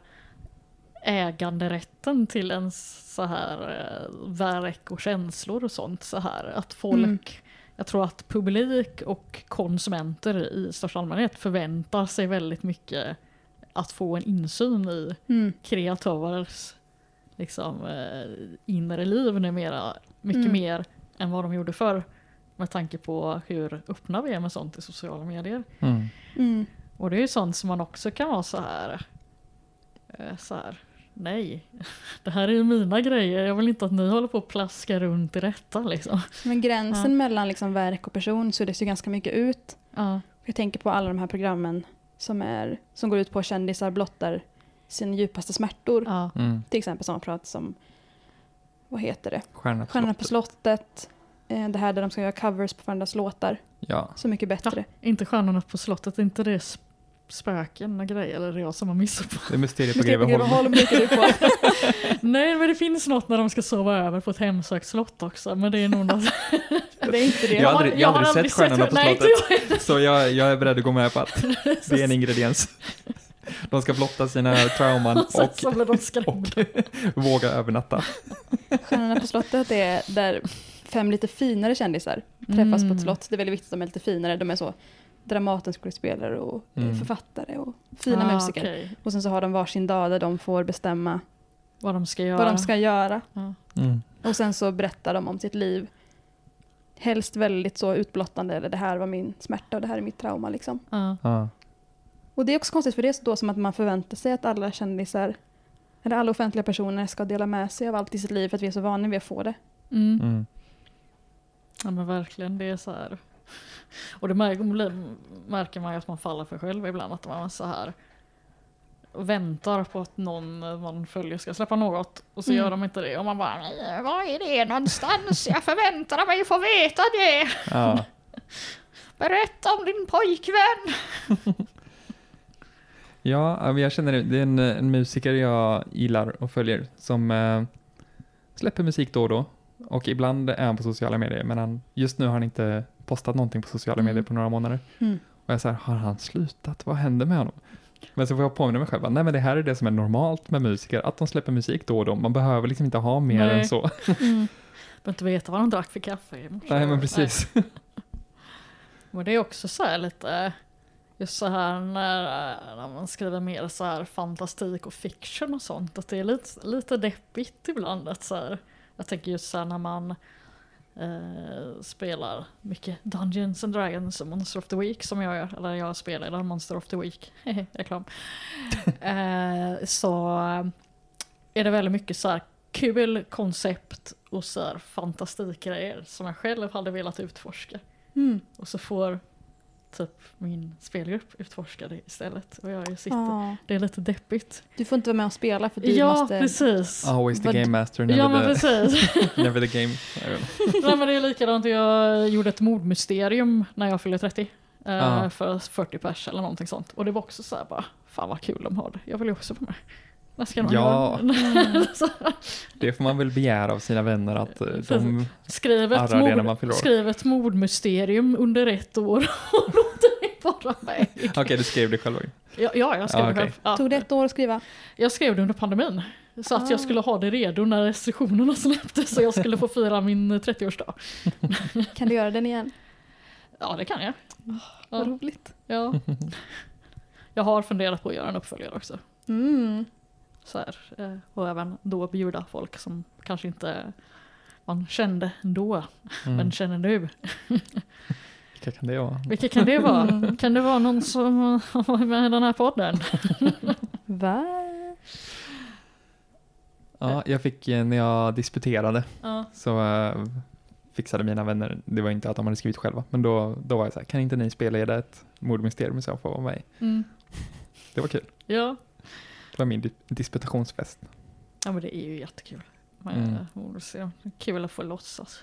[1.03, 6.03] äganderätten till ens så här eh, verk och känslor och sånt.
[6.05, 7.19] Så här att folk, Mm.
[7.77, 13.17] jag tror att publik och konsumenter i största allmänhet förväntar sig väldigt mycket
[13.79, 15.53] att få en insyn i Mm.
[15.63, 16.75] kreatörers
[17.37, 19.97] liksom, eh, inre liv numera.
[20.21, 20.53] Mycket Mm.
[20.53, 20.85] mer
[21.19, 22.03] än vad de gjorde förr.
[22.57, 25.63] Med tanke på hur öppna vi är med sånt i sociala medier.
[25.81, 26.07] Mm.
[26.37, 26.67] Mm.
[26.97, 29.07] Och det är ju sånt som man också kan vara så här.
[30.09, 30.79] Eh, så här.
[31.15, 31.67] Nej,
[32.23, 33.45] det här är ju mina grejer.
[33.47, 36.21] Jag vill inte att ni håller på att plaska runt i detta liksom.
[36.45, 37.17] Men gränsen Ja.
[37.17, 39.77] mellan liksom verk och person suddas ju ganska mycket ut.
[39.97, 41.85] Ja, Jag tänker på alla de här programmen
[42.19, 44.43] som, är, som går ut på att kändisar blottar
[44.89, 46.05] sina djupaste smärtor.
[46.07, 46.63] ja, Mm.
[46.69, 47.75] Till exempel sådana prat som,
[48.89, 49.43] vad heter det?
[49.53, 51.11] Stjärnorna på Stjärnorna på slottet.
[51.49, 53.61] Eh, det här där de ska göra covers på varandras låtar.
[53.81, 54.09] Ja.
[54.17, 54.85] Så mycket bättre.
[55.01, 56.79] inte Stjärnorna på slottet, inte det
[57.29, 59.37] spöken och grejer eller är det jag som har missat på?
[59.49, 60.73] Det är Mysteriet på på Greveholm.
[61.09, 61.29] På.
[62.21, 65.55] Nej men det finns något när de ska sova över på ett hemsökt slott också
[65.55, 66.25] men det är nog något...
[67.13, 67.55] Det är inte det.
[67.55, 69.63] Jag har aldrig- jag har aldrig sett Stjärnorna på Nej, inte slottet.
[69.71, 69.81] jag.
[69.81, 71.45] Så jag, jag är beredd att gå med på att
[71.87, 72.69] det är en ingrediens.
[73.71, 76.55] De ska blotta sina trauman Och och,
[77.15, 78.05] och våga övernatta.
[78.83, 80.41] Stjärnorna på slottet är där
[80.85, 82.93] fem lite finare kändisar träffas på Mm.
[82.97, 83.27] ett slott.
[83.29, 84.37] Det är väldigt viktigt att de är lite finare.
[84.37, 84.75] De är så
[85.29, 86.97] Dramatenskådespelare och eh, Mm.
[86.97, 88.61] författare och fina Ah, musiker.
[88.61, 88.97] okej.
[89.03, 91.21] Och sen så har de varsin dag där de får bestämma
[91.81, 92.39] Vad de ska göra.
[92.39, 93.21] vad de ska göra.
[93.33, 93.55] Ja.
[93.77, 94.03] Mm.
[94.25, 95.87] Och sen så berättar de om sitt liv.
[97.01, 100.19] Helst väldigt så utblottande, eller det här var min smärta och det här är mitt
[100.19, 100.79] trauma liksom.
[100.91, 101.17] Ja.
[101.23, 101.49] Ja.
[102.35, 104.45] Och det är också konstigt för det är då som att man förväntar sig att
[104.45, 105.35] alla kändisar,
[106.03, 108.63] eller alla offentliga personer ska dela med sig av allt i sitt liv för att
[108.63, 109.55] vi är så vana vid att få det.
[109.91, 110.21] Mm.
[110.23, 110.47] Mm.
[111.85, 113.19] ja men verkligen, det är så här.
[114.13, 117.13] Och det märker, man ju att man faller för själv ibland.
[117.13, 117.93] Att man är så här
[119.13, 122.65] väntar på att någon man följer ska släppa något och så Mm.
[122.65, 125.49] gör de inte det och man bara "Nej, var är det någonstans?
[125.49, 127.49] Jag förväntade mig att få veta det.
[127.71, 128.05] Ja.
[129.19, 130.95] Berätta om din pojkvän.
[133.23, 134.23] Ja, jag känner det.
[134.23, 137.63] Det är en, en musiker jag gillar och följer som eh,
[138.55, 139.45] släpper musik då och då.
[139.89, 143.35] Och ibland är han på sociala medier, men han, just nu har han inte postat
[143.35, 144.05] någonting på sociala Mm.
[144.05, 144.79] medier på några månader.
[144.99, 145.19] Mm.
[145.47, 146.87] Och jag säger, har han slutat?
[146.87, 147.55] Vad händer med honom?
[148.15, 149.91] Men så får jag påminna mig själv, nej men det här är det som är
[149.91, 152.15] normalt med musiker, att de släpper musik då och då.
[152.15, 153.61] Man behöver liksom inte ha mer Nej.
[153.61, 153.91] än så.
[154.07, 154.49] Mm.
[155.03, 156.67] Behöver inte veta vad de drack för kaffe i morse.
[156.71, 157.49] Nej men precis.
[159.11, 160.53] Men det är också så här lite,
[161.17, 162.25] just så här när,
[162.77, 166.67] när man skriver mer så här fantastik och fiction och sånt, att det är lite,
[166.67, 168.09] lite deppigt ibland.
[168.09, 168.59] Att så här,
[168.97, 170.15] jag tänker just så här när man
[170.99, 175.75] eh, spelar mycket Dungeons and Dragons och Monster of the Week som jag gör, eller
[175.75, 177.33] jag spelar där Monster of the Week,
[177.73, 178.05] reklam.
[179.01, 180.39] eh, så
[181.55, 186.73] är det väldigt mycket så här kul koncept och så här fantastikgrejer som jag själv
[186.73, 187.79] hade velat utforska.
[188.15, 188.41] Mm.
[188.57, 189.21] Och så får
[189.97, 192.59] typ min spelgrupp utforska det istället.
[192.59, 193.57] Och jag sitter, Ja.
[193.67, 194.63] det är lite deppigt.
[194.77, 196.39] Du får inte vara med och spela för du ja, måste...
[196.41, 197.07] precis.
[197.07, 199.15] Always the game master, Ja men never, the, precis.
[199.37, 199.95] never the game.
[200.83, 204.41] Nej men det är likadant, jag gjorde ett mordmysterium när jag fyllde 30.
[204.85, 205.31] eh, Ja.
[205.31, 206.93] För 40 pers eller någonting sånt.
[206.93, 209.01] Och det var också så här bara, fan vad kul de har det.
[209.05, 209.75] Jag vill ju också vara med.
[210.39, 211.21] När ska de Ja.
[211.23, 211.85] göra?
[211.95, 212.09] Så,
[212.75, 216.29] Det får man väl begära av sina vänner att eh, de skriv, ett arrar det
[216.29, 219.17] när man mord, fyller skriv ett mordmysterium under ett år
[219.53, 221.07] och låt det vara med.
[221.37, 222.17] Okej, du skrev det själv.
[222.57, 223.43] Ja, ja jag skrev Ja, det okej.
[223.43, 223.53] själv.
[223.63, 223.77] Ja.
[223.77, 224.61] Tog det ett år att skriva?
[224.97, 226.03] Jag skrev det under pandemin.
[226.45, 226.67] Så att Ah.
[226.71, 230.93] jag skulle ha det redo när restriktionerna släpptes så jag skulle få fira min 30-årsdag.
[231.95, 232.71] Kan du göra den igen?
[233.61, 234.13] Ja det kan jag.
[234.89, 235.05] Vad Ja.
[235.11, 235.55] roligt.
[235.67, 235.95] Ja.
[237.35, 238.99] Jag har funderat på att göra en uppföljare också.
[239.29, 239.85] Mm.
[240.49, 243.93] Så här, eh, och även då bjuda folk som kanske inte
[244.65, 245.85] man kände då,
[246.27, 246.37] Mm.
[246.37, 247.09] men känner nu.
[248.53, 249.21] Vilka kan det vara?
[249.29, 250.37] Vilka kan det vara?
[250.39, 252.97] Kan det vara någon som har varit med i den här podden?
[254.07, 254.47] Va?
[256.99, 259.45] Ja, jag fick eh, när jag disputerade Ja.
[259.53, 260.25] så eh,
[260.93, 263.85] fixade mina vänner, det var inte att de hade skrivit själva, men då, då var
[263.87, 266.63] jag så här, kan inte ni spela ett mordmysterium så jag får vara med?
[266.79, 267.05] Mm.
[267.95, 268.25] Det var kul.
[268.47, 268.77] ja.
[269.59, 270.99] Det var min di- disputationsfest.
[271.65, 272.63] Ja men det är ju jättekul.
[272.99, 273.35] Men, Mm.
[273.95, 274.09] eh.
[274.39, 275.41] Kul att få låtsas.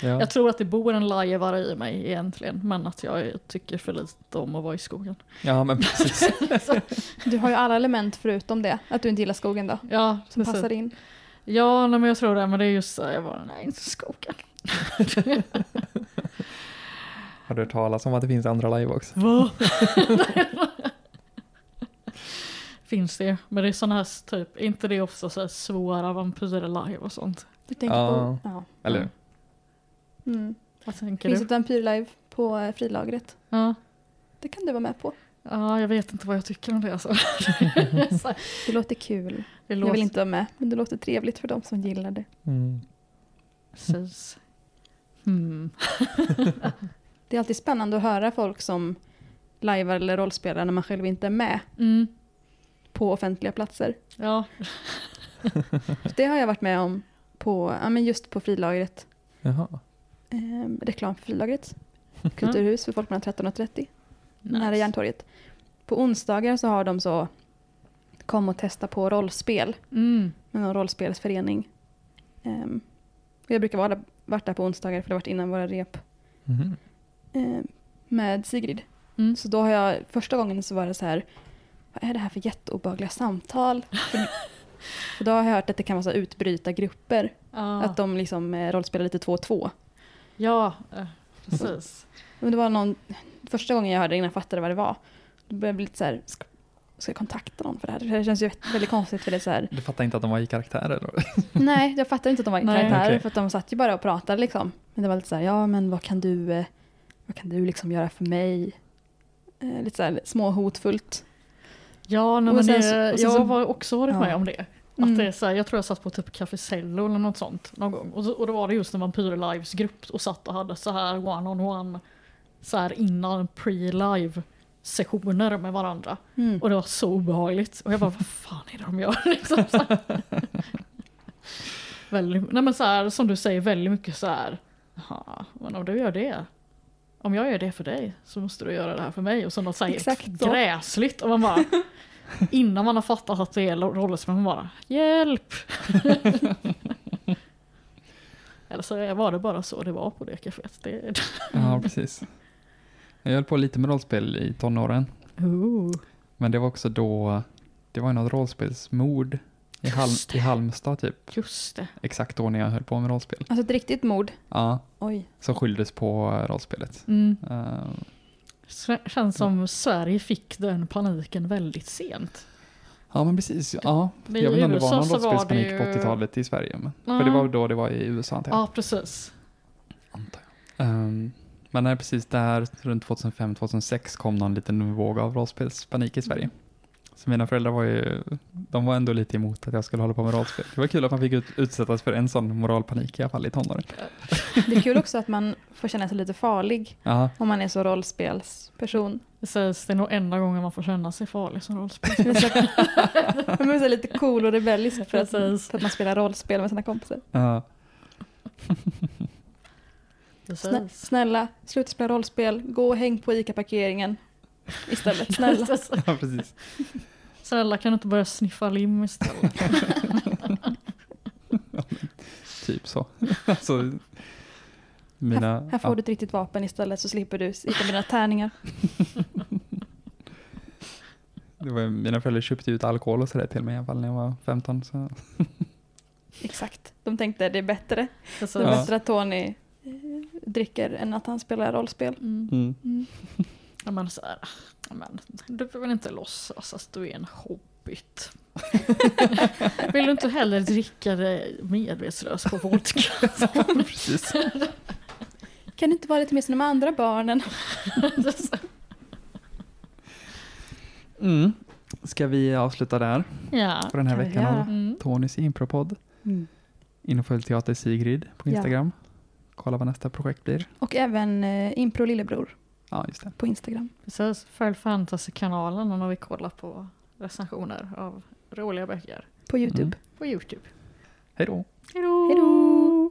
[0.00, 0.08] Ja.
[0.08, 3.92] Jag tror att det bor en lajvare i mig egentligen, men att jag tycker för
[3.92, 5.14] lite om att vara i skogen.
[5.42, 6.28] ja, men precis.
[7.24, 8.78] Du har ju alla element förutom det.
[8.88, 9.78] Att du inte gillar skogen då.
[9.90, 10.54] Ja, Som precis.
[10.54, 10.90] passar in.
[11.44, 13.80] Ja, nej, men jag tror det, men det är just så, jag bara, nej inte
[13.80, 14.34] skogen.
[17.46, 19.20] Har du hört talas om att det finns andra live också?
[19.20, 19.50] Va?
[22.92, 26.86] Finns det, men det är sådana här typ, inte det ofta så här svåra vampyrer
[26.86, 27.46] live och sånt?
[27.68, 28.38] Du tänker Ja.
[28.42, 28.48] på...
[28.48, 28.64] Ja.
[28.82, 29.08] Eller?
[30.26, 30.54] Mm.
[30.84, 31.44] Vad tänker Finns du?
[31.44, 33.36] ett vampyrlive på eh, frilagret.
[33.48, 33.74] Ja.
[34.40, 35.12] Det kan du vara med på.
[35.42, 37.08] ja, jag vet inte vad jag tycker om det alltså.
[38.66, 39.44] Det låter kul.
[39.66, 42.10] det Jag låter vill inte vara med, men det låter trevligt för de som gillar
[42.10, 42.24] det.
[42.46, 42.80] Mm.
[43.72, 44.38] precis.
[45.24, 45.70] Hmm.
[47.28, 48.94] Det är alltid spännande att höra folk som
[49.60, 52.06] lajvar eller rollspelar när man själv inte är med Mm.
[53.02, 53.94] På offentliga platser.
[54.16, 54.44] Ja,
[56.16, 57.02] Det har jag varit med om
[57.38, 59.06] på, ja, men just på frilagret.
[59.40, 59.68] Jaha.
[60.30, 61.74] Eh, reklam för frilagret.
[62.36, 63.86] Kulturhus för folk mellan 13 och 30.
[64.40, 64.78] Nära nice.
[64.80, 65.24] Järntorget.
[65.86, 67.28] På onsdagar så har de så
[68.26, 70.32] kom och testa på rollspel Mm.
[70.50, 71.68] med någon rollspelsförening.
[72.42, 72.80] Ehm,
[73.46, 75.98] jag brukar vara där, varit där på onsdagar för det har varit innan våra rep
[76.44, 76.76] Mhm.
[77.32, 77.66] ehm,
[78.08, 78.82] med Sigrid.
[79.18, 79.36] Mm.
[79.36, 81.24] Så då har jag, första gången så var det så här,
[81.92, 83.84] vad är det här för jätteobehagliga samtal?
[84.10, 84.18] för,
[85.18, 87.32] för då har jag hört att det kan vara så utbryta grupper.
[87.50, 89.70] Ja, Att de liksom eh, rollspelar lite två och två.
[90.36, 91.04] ja eh,
[91.46, 92.06] precis.
[92.40, 92.94] Men det var någon,
[93.50, 94.96] första gången jag hörde det innan jag fattade vad det var.
[95.48, 96.44] Då började jag bli lite så här, ska,
[96.98, 98.00] ska jag kontakta någon för det här?
[98.18, 100.30] Det känns ju väldigt konstigt för det är så här, Du fattar inte att de
[100.30, 101.10] var i karaktär eller?
[101.52, 102.76] nej jag fattar inte att de var Nej.
[102.76, 103.20] karaktärer Okej.
[103.20, 104.72] för att de satt ju bara och pratade liksom.
[104.94, 106.64] Men det var lite så här, ja men vad kan du, eh,
[107.26, 108.72] vad kan du liksom göra för mig?
[109.60, 111.24] Lite så här småhotfullt.
[112.06, 114.20] Ja, nej, men det, så- jag så- har också varit Ja.
[114.20, 114.60] med om det.
[114.92, 115.18] Att Mm.
[115.18, 117.72] det är så här, jag tror jag satt på typ Café Cello eller något sånt
[117.76, 118.10] någon gång.
[118.10, 120.90] Och, och då var det just en Vampyr Lives grupp och satt och hade så
[120.92, 122.00] här one-on-one
[122.60, 124.42] så här innan pre-live
[124.82, 126.16] sessioner med varandra.
[126.36, 126.58] Mm.
[126.62, 127.82] Och det var så obehagligt.
[127.84, 129.16] Och jag bara, vad fan är det de gör?
[129.24, 130.22] Liksom, så här.
[132.10, 134.58] väldigt, nej men så här, som du säger, väldigt mycket så här.
[134.94, 136.44] "Jaha, men om du gör det.
[137.22, 139.46] Om jag gör det för dig så måste du göra det här för mig.
[139.46, 140.50] Och så något så här Exakt så.
[140.50, 141.22] gräsligt.
[141.22, 141.64] Och man bara,
[142.50, 145.54] innan man har fattat att det är rollspel, man bara, hjälp!
[148.68, 150.78] Eller så var det bara så det var på det kaféet.
[150.82, 151.20] Det,
[151.52, 152.22] Ja, precis.
[153.22, 155.06] Jag höll på lite med rollspel i tonåren.
[155.38, 155.92] Ooh.
[156.36, 157.42] Men det var också då,
[157.92, 159.38] det var något rollspelsmord
[159.82, 161.36] i, Halm, i Halmstad typ.
[161.36, 161.88] Just det.
[162.02, 163.44] Exakt då när jag höll på med rollspel.
[163.48, 164.32] Alltså ett riktigt mord.
[164.48, 165.28] Ja, Oj.
[165.40, 167.04] som skylldes på eh, rollspelet.
[167.08, 167.36] Mm.
[168.66, 172.46] Så- Känns som Sverige fick den paniken väldigt sent.
[173.12, 173.76] ja, men precis.
[173.82, 176.44] Ja, Det- jag vet inte om det var någon rollspelspanik det på ju- 80-talet i
[176.44, 176.76] Sverige.
[176.78, 177.18] Men, Ja.
[177.18, 178.58] För det var då det var i USA antar jag.
[178.60, 179.32] Ja, precis.
[180.10, 180.40] Antar
[180.76, 180.86] jag.
[180.86, 181.32] Ehm,
[181.70, 186.50] men nej, precis där runt 2005-2006 kom någon liten våg av rollspelspanik i Sverige.
[187.14, 190.22] Så mina föräldrar var ju, de var ändå lite emot att jag skulle hålla på
[190.24, 190.64] med rollspel.
[190.74, 193.46] Det var kul att man fick ut, utsättas för en sån moralpanik i alla fall
[193.46, 193.82] i tonåren.
[194.66, 197.68] Det är kul också att man får känna sig lite farlig Ja, om man är
[197.68, 199.20] så rollspelsperson.
[199.40, 202.10] Det sägs det är nog enda gången man får känna sig farlig som rollspel.
[203.58, 205.68] Man är lite cool och rebellisk för att, Precis.
[205.68, 207.20] för att man spelar rollspel med sina kompisar.
[207.30, 207.62] ja.
[210.46, 211.00] Snä, Precis.
[211.06, 212.62] snälla, sluta spela rollspel.
[212.64, 214.16] Gå och häng på ICA-parkeringen
[214.90, 215.34] istället.
[215.34, 215.66] Snälla.
[216.06, 216.54] Ja, precis.
[217.42, 219.54] Snälla kan du inte börja sniffa lim istället?
[222.66, 223.06] Typ så.
[223.44, 223.92] alltså,
[225.18, 228.02] mina, Här får ja, du ett riktigt vapen istället så slipper du sitta med dina
[228.02, 228.50] tärningar.
[231.58, 234.08] det var, mina föräldrar köpte ut alkohol och sådär till mig i alla fall när
[234.08, 234.84] jag var 15.
[234.84, 235.10] Så.
[236.42, 236.92] Exakt.
[237.04, 238.06] De tänkte det är bättre.
[238.38, 238.52] Precis.
[238.52, 238.80] Det är Ja.
[238.80, 239.54] bättre att Tony
[239.84, 239.92] eh,
[240.46, 242.14] dricker än att han spelar rollspel.
[242.20, 242.48] Mm.
[242.52, 242.74] Mm.
[242.84, 243.06] Mm.
[243.84, 244.38] Ja, men så här,
[244.88, 248.32] ja, men, du behöver inte låtsas att du är en hobbit.
[249.92, 253.00] Vill du inte heller dricka dig medvetslös på vodka?
[253.86, 254.32] precis.
[255.76, 257.42] Kan du inte vara lite mer som de andra barnen?
[261.20, 261.52] Mm.
[262.02, 263.80] Ska vi avsluta där ja.
[263.90, 264.96] på den här veckan av Mm.
[265.00, 265.96] Tonys impropodd?
[267.02, 268.54] In och följ Teater Sigrid på Ja.
[268.54, 268.92] Instagram.
[269.54, 270.66] Kolla vad nästa projekt blir.
[270.78, 272.56] Och även eh, Impro Lillebror
[272.92, 273.30] Ja, just det.
[273.36, 273.88] på Instagram.
[274.04, 276.86] Precis, följ Fantasy-kanalen när vi kollar på
[277.18, 279.82] recensioner av roliga böcker På Youtube.
[279.82, 279.94] Mm.
[280.18, 280.62] på Youtube.
[281.34, 281.64] Hej då!
[281.94, 282.26] Hej då!
[282.28, 283.01] Hej då!